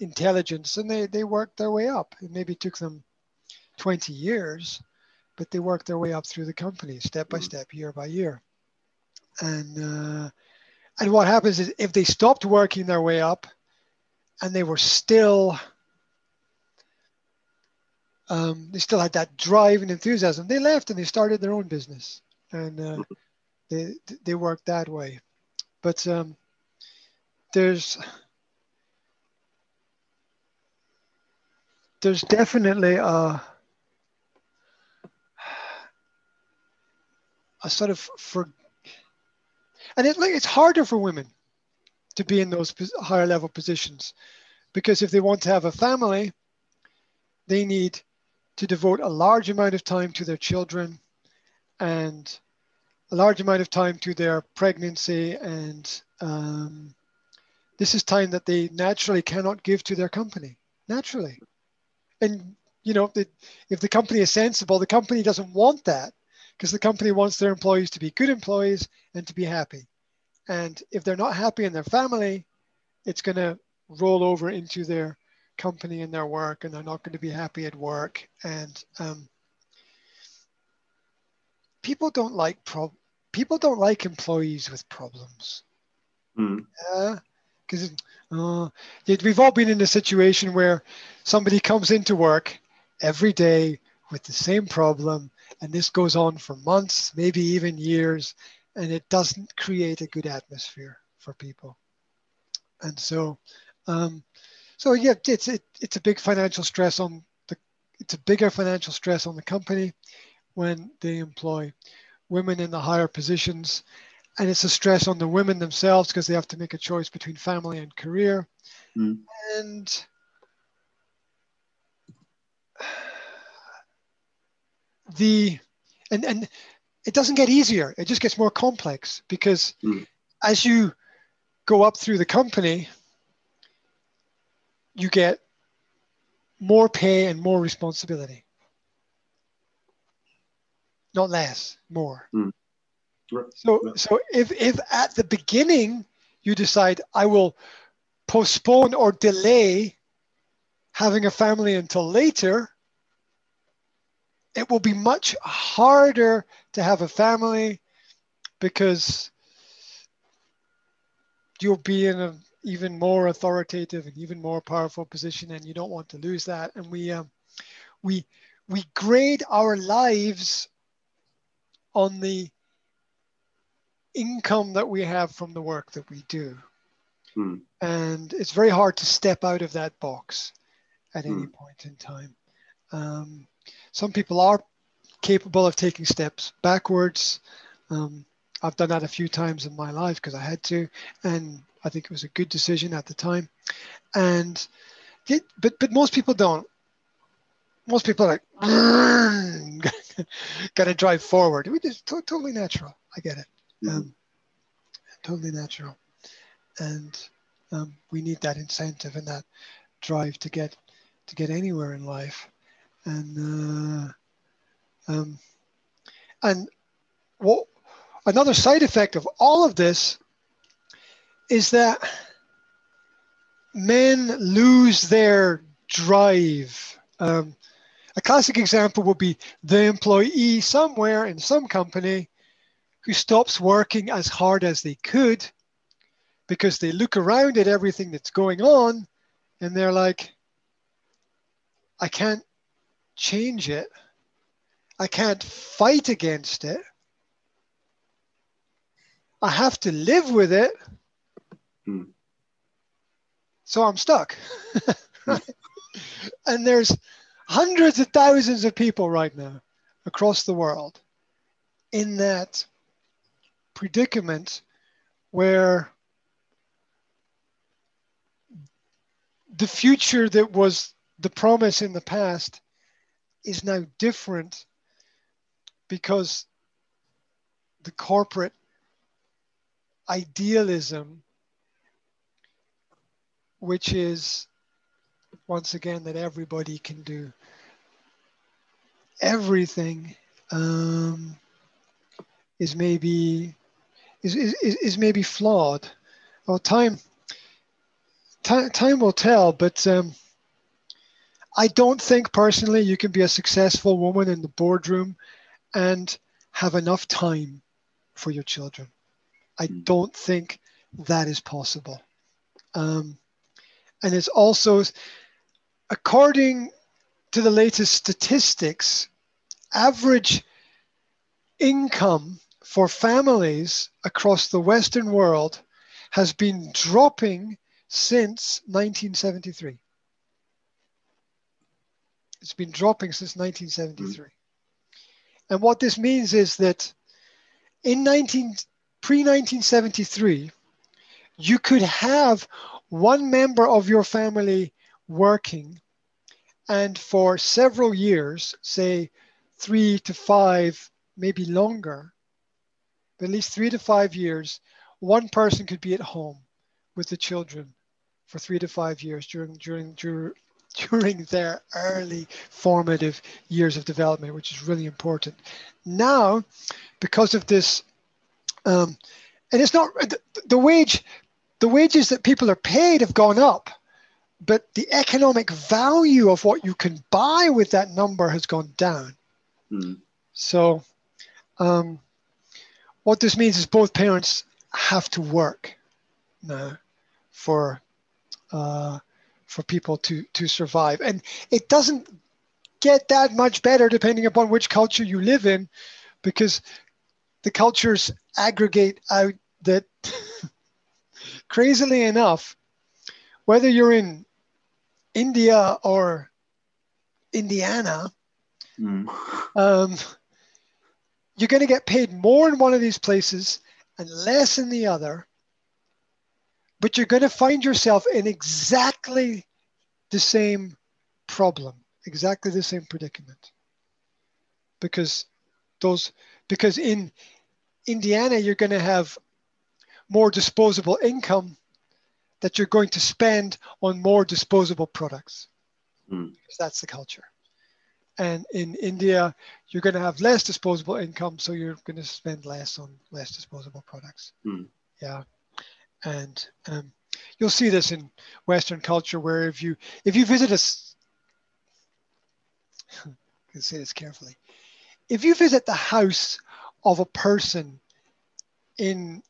intelligence, 0.00 0.76
and 0.76 0.90
they 0.90 1.06
they 1.06 1.24
worked 1.24 1.56
their 1.56 1.70
way 1.70 1.88
up. 1.88 2.14
It 2.22 2.30
maybe 2.30 2.54
took 2.54 2.78
them 2.78 3.02
20 3.78 4.12
years, 4.12 4.82
but 5.36 5.50
they 5.50 5.58
worked 5.60 5.86
their 5.86 5.98
way 5.98 6.12
up 6.12 6.26
through 6.26 6.46
the 6.46 6.54
company 6.54 6.98
step 7.00 7.28
by 7.28 7.38
Mm. 7.38 7.44
step, 7.44 7.72
year 7.72 7.92
by 7.92 8.06
year. 8.06 8.42
And 9.40 9.78
uh, 10.26 10.30
and 11.00 11.12
what 11.12 11.26
happens 11.26 11.60
is 11.60 11.74
if 11.78 11.92
they 11.92 12.04
stopped 12.04 12.44
working 12.44 12.86
their 12.86 13.02
way 13.02 13.20
up, 13.20 13.46
and 14.42 14.52
they 14.54 14.62
were 14.62 14.76
still 14.76 15.58
um, 18.28 18.68
they 18.72 18.78
still 18.78 19.00
had 19.00 19.12
that 19.12 19.36
drive 19.36 19.82
and 19.82 19.90
enthusiasm, 19.90 20.46
they 20.46 20.58
left 20.58 20.90
and 20.90 20.98
they 20.98 21.04
started 21.04 21.40
their 21.40 21.52
own 21.52 21.68
business, 21.68 22.22
and 22.52 22.80
uh, 22.80 23.02
they 23.70 23.94
they 24.24 24.34
worked 24.34 24.66
that 24.66 24.88
way. 24.88 25.20
But 25.82 26.06
um, 26.06 26.36
there's 27.52 27.98
there's 32.00 32.22
definitely 32.22 32.96
a 32.96 33.42
a 37.62 37.70
sort 37.70 37.90
of 37.90 37.98
for 37.98 38.48
and 39.96 40.06
it 40.06 40.16
it's 40.18 40.46
harder 40.46 40.84
for 40.84 40.98
women 40.98 41.26
to 42.16 42.24
be 42.24 42.40
in 42.40 42.50
those 42.50 42.74
higher 43.00 43.26
level 43.26 43.48
positions 43.48 44.14
because 44.72 45.02
if 45.02 45.10
they 45.10 45.20
want 45.20 45.42
to 45.42 45.48
have 45.48 45.64
a 45.64 45.72
family 45.72 46.32
they 47.46 47.64
need 47.64 48.00
to 48.56 48.66
devote 48.66 49.00
a 49.00 49.08
large 49.08 49.50
amount 49.50 49.74
of 49.74 49.84
time 49.84 50.12
to 50.12 50.24
their 50.24 50.36
children 50.36 50.98
and 51.80 52.38
a 53.10 53.16
large 53.16 53.40
amount 53.40 53.60
of 53.60 53.70
time 53.70 53.98
to 53.98 54.14
their 54.14 54.42
pregnancy 54.54 55.34
and 55.34 56.02
um, 56.20 56.94
this 57.78 57.94
is 57.94 58.02
time 58.02 58.30
that 58.30 58.46
they 58.46 58.68
naturally 58.72 59.22
cannot 59.22 59.62
give 59.62 59.82
to 59.84 59.94
their 59.94 60.08
company 60.08 60.56
naturally. 60.88 61.38
And 62.20 62.54
you 62.82 62.94
know 62.94 63.10
the, 63.14 63.26
if 63.70 63.80
the 63.80 63.88
company 63.88 64.20
is 64.20 64.30
sensible 64.30 64.78
the 64.78 64.86
company 64.86 65.22
doesn't 65.22 65.52
want 65.52 65.84
that 65.84 66.12
because 66.56 66.70
the 66.70 66.78
company 66.78 67.12
wants 67.12 67.38
their 67.38 67.52
employees 67.52 67.90
to 67.90 68.00
be 68.00 68.10
good 68.10 68.30
employees 68.30 68.88
and 69.14 69.26
to 69.26 69.34
be 69.34 69.44
happy. 69.44 69.86
And 70.48 70.80
if 70.90 71.04
they're 71.04 71.16
not 71.16 71.34
happy 71.34 71.64
in 71.64 71.72
their 71.72 71.84
family 71.84 72.46
it's 73.04 73.22
going 73.22 73.36
to 73.36 73.58
roll 73.88 74.24
over 74.24 74.50
into 74.50 74.84
their 74.84 75.16
company 75.56 76.02
and 76.02 76.12
their 76.12 76.26
work 76.26 76.64
and 76.64 76.72
they're 76.72 76.82
not 76.82 77.02
going 77.02 77.12
to 77.12 77.18
be 77.18 77.30
happy 77.30 77.66
at 77.66 77.74
work. 77.74 78.26
And 78.42 78.82
um, 78.98 79.28
people 81.82 82.10
don't 82.10 82.34
like 82.34 82.64
pro- 82.64 82.94
people 83.32 83.58
don't 83.58 83.78
like 83.78 84.04
employees 84.04 84.70
with 84.70 84.88
problems. 84.88 85.62
Mm. 86.36 86.66
because 87.66 87.92
uh, 88.32 88.68
we've 89.06 89.38
all 89.38 89.52
been 89.52 89.68
in 89.68 89.80
a 89.80 89.86
situation 89.86 90.52
where 90.52 90.82
somebody 91.22 91.60
comes 91.60 91.92
into 91.92 92.16
work 92.16 92.58
every 93.00 93.32
day 93.32 93.78
with 94.10 94.24
the 94.24 94.32
same 94.32 94.66
problem 94.66 95.30
and 95.60 95.72
this 95.72 95.90
goes 95.90 96.16
on 96.16 96.36
for 96.36 96.56
months 96.56 97.12
maybe 97.16 97.40
even 97.40 97.78
years 97.78 98.34
and 98.76 98.90
it 98.90 99.08
doesn't 99.08 99.56
create 99.56 100.00
a 100.00 100.06
good 100.08 100.26
atmosphere 100.26 100.98
for 101.18 101.34
people. 101.34 101.78
And 102.82 102.98
so 102.98 103.38
um, 103.86 104.22
so 104.76 104.92
yeah 104.94 105.14
it's 105.26 105.48
it, 105.48 105.62
it's 105.80 105.96
a 105.96 106.02
big 106.02 106.18
financial 106.18 106.64
stress 106.64 107.00
on 107.00 107.24
the 107.48 107.56
it's 108.00 108.14
a 108.14 108.18
bigger 108.18 108.50
financial 108.50 108.92
stress 108.92 109.26
on 109.26 109.36
the 109.36 109.42
company 109.42 109.92
when 110.54 110.90
they 111.00 111.18
employ 111.18 111.72
women 112.28 112.60
in 112.60 112.70
the 112.70 112.80
higher 112.80 113.08
positions. 113.08 113.84
And 114.38 114.48
it's 114.48 114.64
a 114.64 114.68
stress 114.68 115.06
on 115.06 115.18
the 115.18 115.28
women 115.28 115.60
themselves 115.60 116.08
because 116.08 116.26
they 116.26 116.34
have 116.34 116.48
to 116.48 116.58
make 116.58 116.74
a 116.74 116.78
choice 116.78 117.08
between 117.08 117.36
family 117.36 117.78
and 117.78 117.94
career. 117.94 118.48
Mm. 118.96 119.18
and 119.56 120.06
the 125.16 125.58
and 126.10 126.24
and 126.24 126.48
it 127.06 127.14
doesn't 127.14 127.34
get 127.36 127.48
easier. 127.48 127.94
It 127.98 128.06
just 128.06 128.20
gets 128.20 128.38
more 128.38 128.50
complex 128.50 129.22
because 129.28 129.74
Mm. 129.84 130.06
as 130.42 130.64
you 130.64 130.92
go 131.66 131.82
up 131.82 131.96
through 131.96 132.18
the 132.18 132.24
company 132.26 132.88
you 134.94 135.08
get 135.08 135.40
more 136.60 136.88
pay 136.88 137.26
and 137.26 137.40
more 137.40 137.60
responsibility. 137.60 138.44
Not 141.14 141.30
less 141.30 141.76
more. 141.90 142.28
Right. 143.32 143.46
so 143.54 143.80
so 143.96 144.20
if 144.32 144.52
if 144.52 144.78
at 144.92 145.14
the 145.14 145.24
beginning 145.24 146.04
you 146.42 146.54
decide 146.54 147.00
i 147.14 147.26
will 147.26 147.56
postpone 148.28 148.94
or 148.94 149.12
delay 149.12 149.96
having 150.92 151.24
a 151.26 151.30
family 151.30 151.74
until 151.74 152.08
later 152.08 152.68
it 154.54 154.70
will 154.70 154.80
be 154.80 154.94
much 154.94 155.36
harder 155.42 156.44
to 156.72 156.82
have 156.82 157.02
a 157.02 157.08
family 157.08 157.80
because 158.60 159.30
you'll 161.60 161.76
be 161.76 162.06
in 162.06 162.20
an 162.20 162.40
even 162.64 162.98
more 162.98 163.26
authoritative 163.26 164.06
and 164.06 164.16
even 164.16 164.40
more 164.40 164.60
powerful 164.60 165.04
position 165.04 165.50
and 165.50 165.64
you 165.64 165.74
don't 165.74 165.90
want 165.90 166.08
to 166.08 166.18
lose 166.18 166.46
that 166.46 166.74
and 166.76 166.90
we 166.90 167.10
um, 167.10 167.30
we 168.02 168.24
we 168.68 168.84
grade 168.94 169.42
our 169.50 169.76
lives 169.76 170.68
on 171.94 172.20
the 172.20 172.48
income 174.14 174.72
that 174.74 174.88
we 174.88 175.02
have 175.04 175.30
from 175.32 175.52
the 175.52 175.62
work 175.62 175.92
that 175.92 176.08
we 176.10 176.22
do 176.28 176.56
Mm. 177.36 177.62
and 177.80 178.32
it's 178.32 178.52
very 178.52 178.70
hard 178.70 178.96
to 178.96 179.06
step 179.06 179.44
out 179.44 179.60
of 179.62 179.72
that 179.72 179.98
box 179.98 180.52
at 181.14 181.26
any 181.26 181.46
Mm. 181.46 181.52
point 181.52 181.84
in 181.84 181.96
time 181.96 182.34
um, 182.94 183.46
some 183.92 184.12
people 184.12 184.40
are 184.40 184.62
capable 185.22 185.66
of 185.66 185.76
taking 185.76 186.04
steps 186.06 186.52
backwards. 186.62 187.40
Um, 187.90 188.24
I've 188.62 188.76
done 188.76 188.88
that 188.90 189.02
a 189.02 189.08
few 189.08 189.28
times 189.28 189.66
in 189.66 189.76
my 189.76 189.90
life 189.90 190.16
because 190.16 190.34
I 190.34 190.42
had 190.42 190.62
to, 190.64 190.88
and 191.24 191.62
I 191.84 191.88
think 191.90 192.06
it 192.06 192.10
was 192.10 192.24
a 192.24 192.28
good 192.28 192.48
decision 192.48 192.94
at 192.94 193.06
the 193.06 193.14
time. 193.14 193.48
And 194.14 194.66
it, 195.28 195.42
but 195.60 195.74
but 195.80 195.92
most 195.92 196.14
people 196.14 196.34
don't. 196.34 196.66
most 197.86 198.06
people 198.06 198.26
are 198.26 198.40
like, 198.60 198.60
got 200.74 200.84
to 200.84 200.94
drive 200.94 201.22
forward. 201.22 201.66
We 201.68 201.78
just 201.80 202.06
to- 202.06 202.22
totally 202.22 202.52
natural. 202.52 202.94
I 203.16 203.20
get 203.20 203.38
it. 203.38 203.46
Mhm. 203.84 203.90
Um, 203.96 204.14
totally 205.22 205.50
natural, 205.52 205.96
and 206.78 207.28
um, 207.72 207.94
we 208.10 208.22
need 208.22 208.40
that 208.42 208.56
incentive 208.56 209.16
and 209.16 209.26
that 209.28 209.44
drive 210.02 210.38
to 210.40 210.50
get 210.50 210.76
to 211.26 211.34
get 211.36 211.50
anywhere 211.50 211.94
in 211.94 212.04
life, 212.04 212.48
and 213.04 214.08
uh, 215.08 215.12
um, 215.12 215.38
and 216.42 216.68
what 217.38 217.66
another 218.26 218.54
side 218.54 218.82
effect 218.82 219.16
of 219.16 219.28
all 219.38 219.64
of 219.64 219.74
this 219.74 220.18
is 221.50 221.70
that 221.70 222.02
men 223.74 224.28
lose 224.38 225.02
their 225.02 225.64
drive. 225.88 226.98
Um, 227.18 227.54
a 228.16 228.20
classic 228.20 228.56
example 228.56 229.02
would 229.04 229.18
be 229.18 229.36
the 229.62 229.84
employee 229.84 230.60
somewhere 230.60 231.26
in 231.26 231.38
some 231.38 231.66
company 231.66 232.28
who 233.04 233.12
stops 233.12 233.60
working 233.60 234.10
as 234.10 234.28
hard 234.28 234.64
as 234.64 234.82
they 234.82 234.94
could 234.94 235.44
because 236.46 236.78
they 236.78 236.92
look 236.92 237.16
around 237.16 237.58
at 237.58 237.68
everything 237.68 238.10
that's 238.10 238.30
going 238.30 238.62
on 238.62 239.06
and 239.60 239.74
they're 239.74 239.92
like, 239.92 240.32
I 242.00 242.08
can't 242.08 242.42
change 243.16 243.68
it. 243.68 243.88
I 244.98 245.06
can't 245.06 245.42
fight 245.42 246.08
against 246.08 246.64
it. 246.64 246.80
I 249.42 249.50
have 249.50 249.78
to 249.80 249.92
live 249.92 250.30
with 250.30 250.52
it. 250.52 250.72
Hmm. 251.84 252.04
So 253.64 253.82
I'm 253.82 253.96
stuck. 253.96 254.36
and 256.46 256.66
there's 256.66 256.96
hundreds 257.48 257.98
of 257.98 258.08
thousands 258.08 258.64
of 258.64 258.74
people 258.74 259.10
right 259.10 259.36
now 259.36 259.60
across 260.06 260.44
the 260.44 260.54
world 260.54 261.00
in 261.92 262.16
that 262.16 262.64
predicament 263.74 264.62
where 265.30 265.90
the 269.56 269.66
future 269.66 270.28
that 270.28 270.52
was 270.52 270.94
the 271.18 271.30
promise 271.30 271.82
in 271.82 271.92
the 271.92 272.00
past 272.00 272.60
is 273.44 273.64
now 273.64 273.84
different 273.98 274.64
because 275.88 276.46
the 277.84 277.92
corporate 277.92 278.52
idealism, 280.08 281.22
which 283.60 283.92
is 283.92 284.46
once 285.46 285.74
again 285.74 286.04
that 286.04 286.16
everybody 286.16 286.78
can 286.78 287.02
do 287.02 287.32
everything, 289.20 290.14
um, 290.50 291.36
is 292.58 292.76
maybe 292.76 293.54
is, 294.22 294.36
is, 294.36 294.54
is 294.76 294.98
maybe 294.98 295.22
flawed. 295.22 295.86
Well, 296.46 296.58
time 296.58 296.98
time, 298.42 298.70
time 298.70 299.00
will 299.00 299.12
tell, 299.12 299.52
but 299.52 299.86
um, 299.86 300.14
I 301.56 301.68
don't 301.68 302.00
think 302.00 302.32
personally 302.32 302.80
you 302.80 302.96
can 302.96 303.12
be 303.12 303.22
a 303.22 303.28
successful 303.28 303.98
woman 303.98 304.28
in 304.28 304.42
the 304.42 304.48
boardroom 304.48 305.16
and 305.74 306.16
have 306.52 306.74
enough 306.74 307.06
time 307.06 307.62
for 308.14 308.30
your 308.30 308.42
children. 308.42 308.90
I 309.58 309.66
Mm. 309.68 309.84
don't 309.84 310.14
think 310.14 310.60
that 311.06 311.28
is 311.28 311.40
possible. 311.40 312.00
Um, 312.74 313.18
and 314.02 314.14
it's 314.14 314.28
also, 314.28 314.82
according 315.90 316.70
to 317.32 317.40
the 317.40 317.50
latest 317.50 317.92
statistics, 317.94 319.08
average 319.72 320.44
income 321.58 322.40
for 322.64 322.88
families 322.88 323.90
across 324.04 324.48
the 324.48 324.60
Western 324.60 325.12
world 325.12 325.60
has 326.10 326.32
been 326.32 326.70
dropping 326.72 327.58
since 327.88 328.60
1973. 328.66 329.78
It's 332.44 332.52
been 332.52 332.72
dropping 332.72 333.12
since 333.12 333.36
1973. 333.36 334.26
Mm-hmm. 334.26 334.28
And 335.48 335.62
what 335.62 335.80
this 335.80 335.96
means 335.96 336.34
is 336.34 336.58
that 336.58 336.92
in 337.82 338.04
19 338.04 338.56
pre 339.00 339.20
1973, 339.20 340.50
you 341.38 341.58
could 341.58 341.80
have 341.80 342.46
one 342.90 343.30
member 343.30 343.66
of 343.66 343.88
your 343.88 344.04
family 344.04 344.74
working, 345.08 345.80
and 346.68 346.98
for 346.98 347.38
several 347.38 347.94
years, 347.94 348.54
say 348.60 349.10
three 349.56 349.98
to 350.00 350.12
five, 350.12 350.90
maybe 351.16 351.46
longer, 351.46 352.12
but 353.18 353.24
at 353.24 353.30
least 353.30 353.54
three 353.54 353.70
to 353.70 353.78
five 353.78 354.14
years, 354.14 354.60
one 355.00 355.30
person 355.30 355.64
could 355.64 355.80
be 355.80 355.94
at 355.94 356.00
home 356.00 356.40
with 356.94 357.08
the 357.08 357.16
children 357.16 357.72
for 358.26 358.38
three 358.38 358.58
to 358.58 358.68
five 358.68 359.02
years 359.02 359.26
during 359.28 359.54
during 359.54 359.94
during 360.90 361.24
their 361.24 361.62
early 361.74 362.26
formative 362.50 363.20
years 363.48 363.76
of 363.76 363.84
development, 363.84 364.34
which 364.34 364.52
is 364.52 364.66
really 364.66 364.86
important. 364.86 365.34
Now, 365.84 366.44
because 367.00 367.34
of 367.34 367.46
this, 367.46 367.82
um, 368.64 368.96
and 369.52 369.62
it's 369.62 369.74
not 369.74 369.94
the, 369.94 370.18
the 370.46 370.58
wage, 370.58 371.04
the 371.60 371.68
wages 371.68 372.08
that 372.08 372.22
people 372.22 372.50
are 372.50 372.56
paid 372.56 373.00
have 373.00 373.14
gone 373.14 373.38
up, 373.38 373.70
but 374.44 374.72
the 374.74 374.86
economic 374.92 375.50
value 375.50 376.30
of 376.30 376.44
what 376.44 376.64
you 376.64 376.74
can 376.74 377.02
buy 377.10 377.48
with 377.50 377.70
that 377.70 377.90
number 377.90 378.28
has 378.28 378.46
gone 378.46 378.72
down. 378.76 379.14
Mm. 379.70 380.00
So, 380.32 380.82
um, 381.58 382.00
what 383.04 383.20
this 383.20 383.36
means 383.36 383.58
is 383.58 383.66
both 383.66 383.92
parents 383.92 384.44
have 384.72 385.08
to 385.10 385.20
work 385.20 385.76
now 386.42 386.78
for 387.30 387.80
uh, 388.50 388.98
for 389.46 389.62
people 389.62 389.96
to 389.98 390.24
to 390.34 390.48
survive, 390.48 391.00
and 391.00 391.22
it 391.50 391.68
doesn't 391.68 392.08
get 392.80 393.08
that 393.08 393.32
much 393.32 393.62
better 393.62 393.88
depending 393.88 394.26
upon 394.26 394.48
which 394.50 394.68
culture 394.68 395.04
you 395.04 395.20
live 395.20 395.46
in, 395.46 395.68
because 396.22 396.60
the 397.42 397.50
cultures 397.50 398.10
aggregate 398.36 399.00
out 399.10 399.34
that 399.62 399.84
crazily 401.48 402.02
enough, 402.02 402.56
whether 403.44 403.68
you're 403.68 403.92
in 403.92 404.24
India 405.14 405.78
or 405.82 406.30
Indiana, 407.32 408.12
Mm. 408.80 409.08
um, 409.54 409.96
you're 411.36 411.48
going 411.48 411.60
to 411.60 411.66
get 411.66 411.86
paid 411.86 412.12
more 412.12 412.48
in 412.48 412.58
one 412.58 412.74
of 412.74 412.80
these 412.80 412.98
places 412.98 413.60
and 413.98 414.10
less 414.10 414.58
in 414.58 414.68
the 414.68 414.86
other, 414.86 415.26
but 416.80 416.96
you're 416.96 417.06
going 417.06 417.22
to 417.22 417.28
find 417.28 417.64
yourself 417.64 418.06
in 418.12 418.26
exactly 418.26 419.46
the 420.10 420.20
same 420.20 420.76
problem, 421.26 421.74
exactly 422.06 422.50
the 422.50 422.62
same 422.62 422.86
predicament. 422.88 423.52
Because 424.80 425.26
those, 425.80 426.12
because 426.48 426.78
in 426.78 427.10
Indiana, 427.86 428.36
you're 428.36 428.54
going 428.54 428.70
to 428.70 428.80
have 428.80 429.16
more 430.08 430.30
disposable 430.30 430.98
income 431.02 431.56
that 432.40 432.58
you're 432.58 432.66
going 432.66 432.90
to 432.90 433.00
spend 433.00 433.56
on 433.80 434.02
more 434.02 434.24
disposable 434.24 434.86
products. 434.86 435.48
Mm. 436.12 436.32
Because 436.32 436.56
that's 436.58 436.80
the 436.80 436.86
culture. 436.86 437.24
And 438.18 438.44
in 438.52 438.74
India, 438.76 439.34
you're 439.68 439.80
going 439.80 439.94
to 439.94 440.00
have 440.00 440.20
less 440.20 440.44
disposable 440.44 440.96
income, 440.96 441.38
so 441.38 441.52
you're 441.52 441.76
going 441.84 441.96
to 441.96 442.04
spend 442.04 442.44
less 442.44 442.78
on 442.78 442.94
less 443.10 443.34
disposable 443.34 443.82
products. 443.86 444.32
Mm. 444.46 444.66
Yeah, 445.02 445.24
and 446.04 446.46
um, 446.66 446.92
you'll 447.38 447.50
see 447.50 447.68
this 447.68 447.92
in 447.92 448.10
Western 448.46 448.80
culture, 448.80 449.18
where 449.18 449.48
if 449.48 449.62
you 449.62 449.76
if 450.04 450.16
you 450.16 450.24
visit 450.26 450.52
us, 450.52 450.96
I 453.06 453.10
can 453.52 453.62
say 453.62 453.78
this 453.78 453.92
carefully, 453.92 454.36
if 455.08 455.24
you 455.24 455.34
visit 455.34 455.66
the 455.66 455.72
house 455.72 456.38
of 456.84 457.00
a 457.00 457.06
person 457.06 457.80
in 458.78 459.22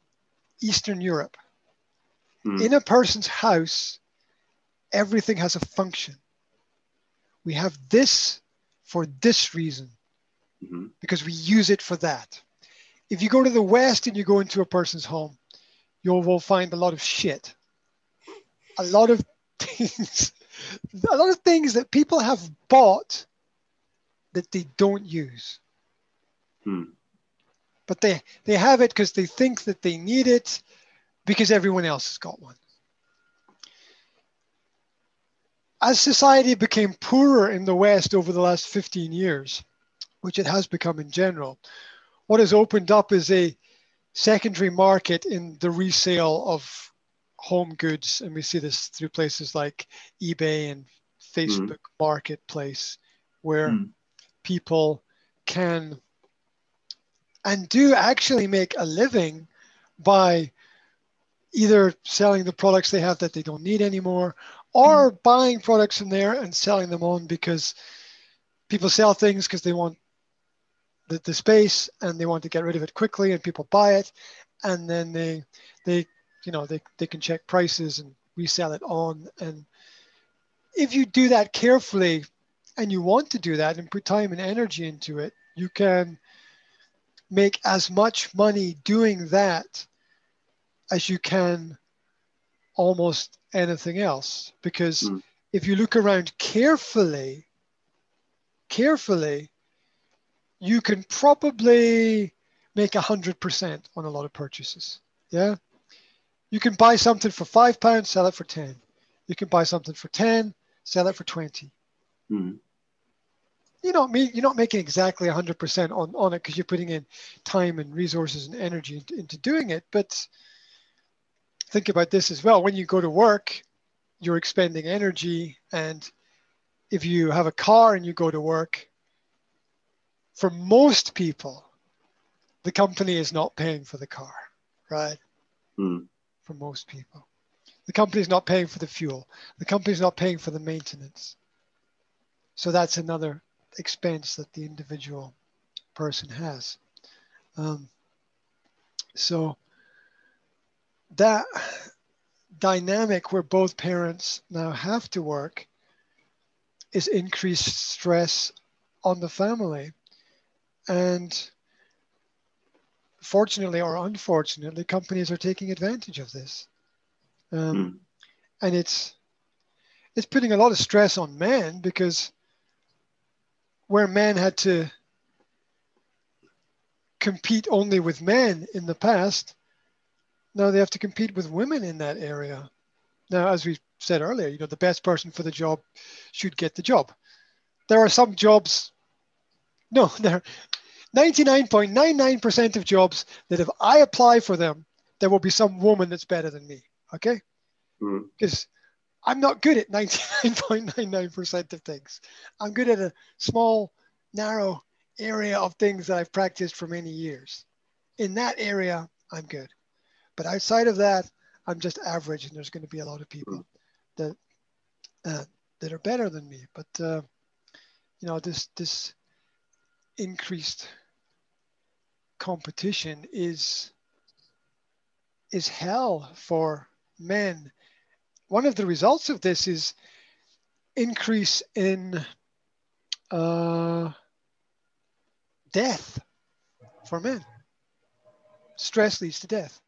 Eastern 0.63 1.01
Europe, 1.01 1.37
Mm. 2.45 2.61
in 2.65 2.73
a 2.75 2.81
person's 2.81 3.27
house, 3.27 3.99
everything 4.93 5.37
has 5.39 5.57
a 5.57 5.61
function. 5.61 6.15
We 7.45 7.55
have 7.55 7.77
this 7.91 8.41
for 8.85 9.07
this 9.07 9.55
reason 9.55 9.91
Mhm. 10.63 10.93
because 11.01 11.25
we 11.25 11.33
use 11.33 11.71
it 11.71 11.83
for 11.83 11.97
that. 11.97 12.41
If 13.11 13.23
you 13.23 13.29
go 13.29 13.43
to 13.43 13.51
the 13.51 13.63
West 13.63 14.07
and 14.07 14.17
you 14.17 14.25
go 14.25 14.41
into 14.41 14.61
a 14.61 14.67
person's 14.67 15.05
home, 15.05 15.39
you 16.05 16.13
will 16.13 16.39
find 16.39 16.73
a 16.73 16.77
lot 16.77 16.93
of 16.93 17.03
shit. 17.03 17.53
A 18.79 18.85
lot 18.85 19.11
of 19.11 19.21
things, 19.59 20.33
a 21.11 21.17
lot 21.17 21.31
of 21.31 21.39
things 21.39 21.75
that 21.75 21.91
people 21.91 22.21
have 22.21 22.41
bought 22.69 23.27
that 24.35 24.53
they 24.53 24.67
don't 24.77 25.05
use. 25.05 25.59
Mm. 26.65 26.93
But 27.87 28.01
they, 28.01 28.23
they 28.45 28.57
have 28.57 28.81
it 28.81 28.91
because 28.91 29.13
they 29.13 29.27
think 29.27 29.65
that 29.65 29.83
they 29.83 29.97
need 29.97 30.29
it 30.29 30.63
because 31.27 31.51
everyone 31.51 31.85
else 31.85 32.09
has 32.09 32.19
got 32.19 32.41
one. 32.41 32.55
as 35.85 36.01
society 36.01 36.55
became 36.55 36.95
poorer 36.95 37.51
in 37.51 37.67
the 37.67 37.75
West 37.75 38.15
over 38.15 38.33
the 38.33 38.41
last 38.41 38.67
15 38.69 39.13
years, 39.13 39.63
which 40.23 40.39
it 40.39 40.47
has 40.47 40.67
become 40.67 40.99
in 40.99 41.11
general, 41.11 41.59
what 42.27 42.41
has 42.41 42.55
opened 42.55 42.91
up 42.91 43.13
is 43.13 43.31
a 43.31 43.55
secondary 44.15 44.71
market 44.71 45.27
in 45.27 45.59
the 45.61 45.71
resale 45.71 46.45
of 46.47 46.93
home 47.37 47.75
goods. 47.75 48.21
And 48.21 48.35
we 48.35 48.43
see 48.43 48.59
this 48.59 48.89
through 48.89 49.11
places 49.11 49.55
like 49.55 49.87
eBay 50.23 50.71
and 50.73 50.87
Facebook 51.35 51.69
mm. 51.69 52.01
Marketplace, 52.01 52.99
where 53.43 53.69
mm. 53.69 53.91
people 54.43 55.03
can 55.47 56.01
and 57.45 57.69
do 57.69 57.93
actually 57.93 58.47
make 58.47 58.75
a 58.79 58.87
living 58.87 59.47
by 59.99 60.51
either 61.53 61.93
selling 62.05 62.45
the 62.45 62.53
products 62.53 62.91
they 62.91 63.01
have 63.01 63.19
that 63.19 63.33
they 63.33 63.43
don't 63.43 63.63
need 63.63 63.83
anymore 63.83 64.35
or 64.73 65.13
mm. 65.13 65.23
buying 65.23 65.61
products 65.61 65.99
from 65.99 66.09
there 66.09 66.33
and 66.33 66.55
selling 66.55 66.89
them 66.89 67.03
on 67.03 67.27
because 67.27 67.75
people 68.69 68.89
sell 68.89 69.13
things 69.13 69.47
because 69.47 69.63
they 69.63 69.73
want 69.73 69.99
the, 71.09 71.21
the 71.25 71.35
space 71.35 71.91
and 72.01 72.19
they 72.19 72.27
want 72.27 72.43
to 72.43 72.49
get 72.49 72.65
rid 72.65 72.77
of 72.77 72.83
it 72.83 72.95
quickly 72.95 73.33
and 73.33 73.43
people 73.43 73.67
buy 73.71 73.95
it. 73.95 74.13
And 74.63 74.89
then 74.89 75.13
they 75.13 75.45
they 75.85 76.07
you 76.45 76.53
know 76.53 76.67
they, 76.67 76.81
they 76.99 77.07
can 77.07 77.21
check 77.21 77.47
prices 77.47 77.99
and 77.99 78.15
resell 78.37 78.73
it 78.73 78.83
on. 78.83 79.29
And 79.41 79.65
if 80.75 80.95
you 80.95 81.07
do 81.07 81.29
that 81.29 81.53
carefully 81.53 82.25
and 82.77 82.91
you 82.91 83.03
want 83.03 83.31
to 83.31 83.39
do 83.39 83.57
that 83.57 83.79
and 83.79 83.91
put 83.91 84.05
time 84.05 84.33
and 84.33 84.41
energy 84.41 84.87
into 84.87 85.19
it 85.19 85.33
you 85.55 85.69
can 85.69 86.19
make 87.31 87.61
as 87.65 87.91
much 87.91 88.35
money 88.35 88.77
doing 88.85 89.29
that 89.29 89.87
as 90.91 91.09
you 91.09 91.19
can 91.19 91.77
almost 92.77 93.39
anything 93.53 93.99
else. 93.99 94.53
Because 94.63 95.03
mm. 95.03 95.23
if 95.53 95.67
you 95.67 95.77
look 95.77 95.97
around 95.97 96.37
carefully 96.39 97.47
carefully 98.69 99.51
you 100.61 100.81
can 100.81 101.03
probably 101.05 102.33
make 102.75 102.95
a 102.95 103.01
hundred 103.01 103.39
percent 103.41 103.89
on 103.97 104.05
a 104.05 104.11
lot 104.11 104.25
of 104.25 104.33
purchases. 104.33 105.01
Yeah. 105.31 105.57
You 106.51 106.61
can 106.61 106.75
buy 106.75 106.97
something 106.97 107.31
for 107.31 107.45
five 107.45 107.81
pounds, 107.81 108.11
sell 108.11 108.27
it 108.27 108.35
for 108.35 108.45
10. 108.45 108.77
You 109.27 109.35
can 109.35 109.49
buy 109.49 109.65
something 109.65 109.95
for 109.95 110.09
10, 110.09 110.55
sell 110.85 111.09
it 111.09 111.17
for 111.17 111.25
20. 111.25 111.71
Mm. 112.31 112.59
You 113.83 113.93
know, 113.93 114.09
you're 114.15 114.43
not 114.43 114.57
making 114.57 114.81
exactly 114.81 115.29
100% 115.29 115.91
on, 115.91 116.15
on 116.15 116.33
it 116.33 116.43
because 116.43 116.57
you're 116.57 116.65
putting 116.65 116.91
in 116.91 117.05
time 117.45 117.79
and 117.79 117.95
resources 117.95 118.47
and 118.47 118.57
energy 118.57 118.97
into, 118.97 119.15
into 119.15 119.37
doing 119.39 119.71
it. 119.71 119.85
But 119.91 120.27
think 121.71 121.89
about 121.89 122.11
this 122.11 122.31
as 122.31 122.43
well. 122.43 122.63
When 122.63 122.77
you 122.77 122.87
go 122.87 123.01
to 123.01 123.11
work, 123.11 123.63
you're 124.21 124.37
expending 124.37 124.87
energy. 124.87 125.59
And 125.73 126.09
if 126.91 127.05
you 127.05 127.31
have 127.31 127.47
a 127.47 127.53
car 127.53 127.95
and 127.95 128.07
you 128.07 128.13
go 128.13 128.31
to 128.31 128.41
work, 128.41 128.89
for 130.35 130.51
most 130.51 131.15
people, 131.15 131.65
the 132.65 132.73
company 132.73 133.17
is 133.17 133.33
not 133.33 133.57
paying 133.57 133.85
for 133.85 133.97
the 133.97 134.07
car, 134.07 134.35
right? 134.91 135.19
Mm. 135.79 136.07
For 136.43 136.55
most 136.55 136.89
people, 136.89 137.27
the 137.87 137.93
company 137.93 138.21
is 138.21 138.29
not 138.29 138.47
paying 138.47 138.67
for 138.67 138.79
the 138.79 138.87
fuel. 138.87 139.29
The 139.59 139.65
company 139.65 139.93
is 139.93 140.01
not 140.01 140.17
paying 140.17 140.39
for 140.39 140.51
the 140.51 140.61
maintenance. 140.61 141.37
So 142.57 142.71
that's 142.71 142.99
another 142.99 143.43
expense 143.79 144.37
that 144.37 144.53
the 144.53 144.65
individual 144.65 145.35
person 145.95 146.29
has. 146.29 146.79
Um, 147.57 147.89
so 149.15 149.57
that 151.17 151.45
dynamic 152.59 153.33
where 153.33 153.43
both 153.43 153.77
parents 153.77 154.43
now 154.51 154.71
have 154.71 155.09
to 155.11 155.23
work 155.23 155.67
is 156.93 157.09
increased 157.09 157.77
stress 157.77 158.53
on 159.03 159.21
the 159.21 159.29
family 159.29 159.93
and 160.89 161.51
fortunately 163.21 163.81
or 163.81 163.97
unfortunately, 163.97 164.85
companies 164.85 165.31
are 165.31 165.37
taking 165.37 165.71
advantage 165.71 166.19
of 166.19 166.31
this. 166.33 166.69
Um, 167.53 167.77
mm. 167.77 167.99
And 168.63 168.75
it's 168.75 169.15
it's 170.15 170.27
putting 170.27 170.53
a 170.53 170.57
lot 170.57 170.73
of 170.73 170.79
stress 170.79 171.19
on 171.19 171.39
men 171.39 171.81
because 171.81 172.33
where 173.89 174.07
men 174.07 174.37
had 174.37 174.57
to 174.59 174.91
compete 177.19 177.67
only 177.71 178.01
with 178.01 178.23
men 178.23 178.67
in 178.75 178.87
the 178.87 178.95
past, 178.95 179.55
now 180.55 180.71
they 180.71 180.79
have 180.79 180.91
to 180.91 180.99
compete 180.99 181.35
with 181.35 181.51
women 181.51 181.83
in 181.83 181.99
that 181.99 182.17
area. 182.19 182.71
Now, 183.31 183.49
as 183.49 183.67
we 183.67 183.79
said 183.99 184.23
earlier, 184.23 184.49
you 184.49 184.59
know, 184.59 184.67
the 184.67 184.77
best 184.77 185.03
person 185.03 185.31
for 185.31 185.43
the 185.43 185.51
job 185.51 185.81
should 186.33 186.57
get 186.57 186.75
the 186.75 186.83
job. 186.83 187.13
There 187.89 187.99
are 187.99 188.09
some 188.09 188.35
jobs 188.35 188.93
no, 189.95 190.07
there 190.21 190.43
99.99% 191.15 192.77
of 192.77 192.85
jobs 192.85 193.27
that 193.49 193.61
if 193.61 193.69
I 193.81 193.99
apply 193.99 194.41
for 194.41 194.57
them, 194.57 194.85
there 195.21 195.31
will 195.31 195.39
be 195.39 195.51
some 195.51 195.79
woman 195.79 196.09
that's 196.09 196.25
better 196.25 196.51
than 196.51 196.67
me. 196.67 196.83
Okay? 197.15 197.41
Because 198.01 198.55
mm-hmm. 198.55 199.31
I'm 199.31 199.41
not 199.41 199.63
good 199.63 199.79
at 199.79 199.91
99.99% 199.91 201.73
of 201.73 201.83
things. 201.83 202.21
I'm 202.61 202.73
good 202.73 202.89
at 202.89 202.99
a 202.99 203.13
small, 203.39 203.93
narrow 204.33 204.83
area 205.19 205.59
of 205.59 205.75
things 205.75 206.09
that 206.09 206.19
I've 206.19 206.33
practiced 206.33 206.75
for 206.77 206.87
many 206.87 207.11
years. 207.11 207.65
In 208.19 208.35
that 208.35 208.57
area, 208.59 209.09
I'm 209.33 209.47
good. 209.47 209.69
But 210.37 210.47
outside 210.47 210.89
of 210.89 210.97
that, 210.97 211.31
I'm 211.67 211.81
just 211.81 211.99
average, 212.05 212.45
and 212.45 212.55
there's 212.55 212.71
going 212.71 212.83
to 212.83 212.89
be 212.89 212.99
a 212.99 213.07
lot 213.07 213.21
of 213.21 213.29
people 213.29 213.65
that 214.17 214.37
uh, 215.25 215.45
that 215.81 215.93
are 215.93 215.99
better 215.99 216.29
than 216.29 216.49
me. 216.49 216.67
But 216.75 216.87
uh, 217.01 217.23
you 218.21 218.29
know, 218.29 218.39
this 218.39 218.69
this 218.77 219.15
increased 220.19 220.89
competition 222.39 223.25
is 223.33 223.91
is 225.53 225.69
hell 225.69 226.31
for 226.35 226.89
men. 227.19 227.71
One 228.49 228.67
of 228.67 228.75
the 228.75 228.87
results 228.87 229.31
of 229.31 229.41
this 229.41 229.69
is 229.69 229.95
increase 230.97 231.63
in 231.75 232.25
uh, 233.31 234.11
death 235.73 236.19
for 237.09 237.21
men. 237.21 237.45
Stress 238.77 239.21
leads 239.21 239.41
to 239.41 239.47
death. 239.47 239.81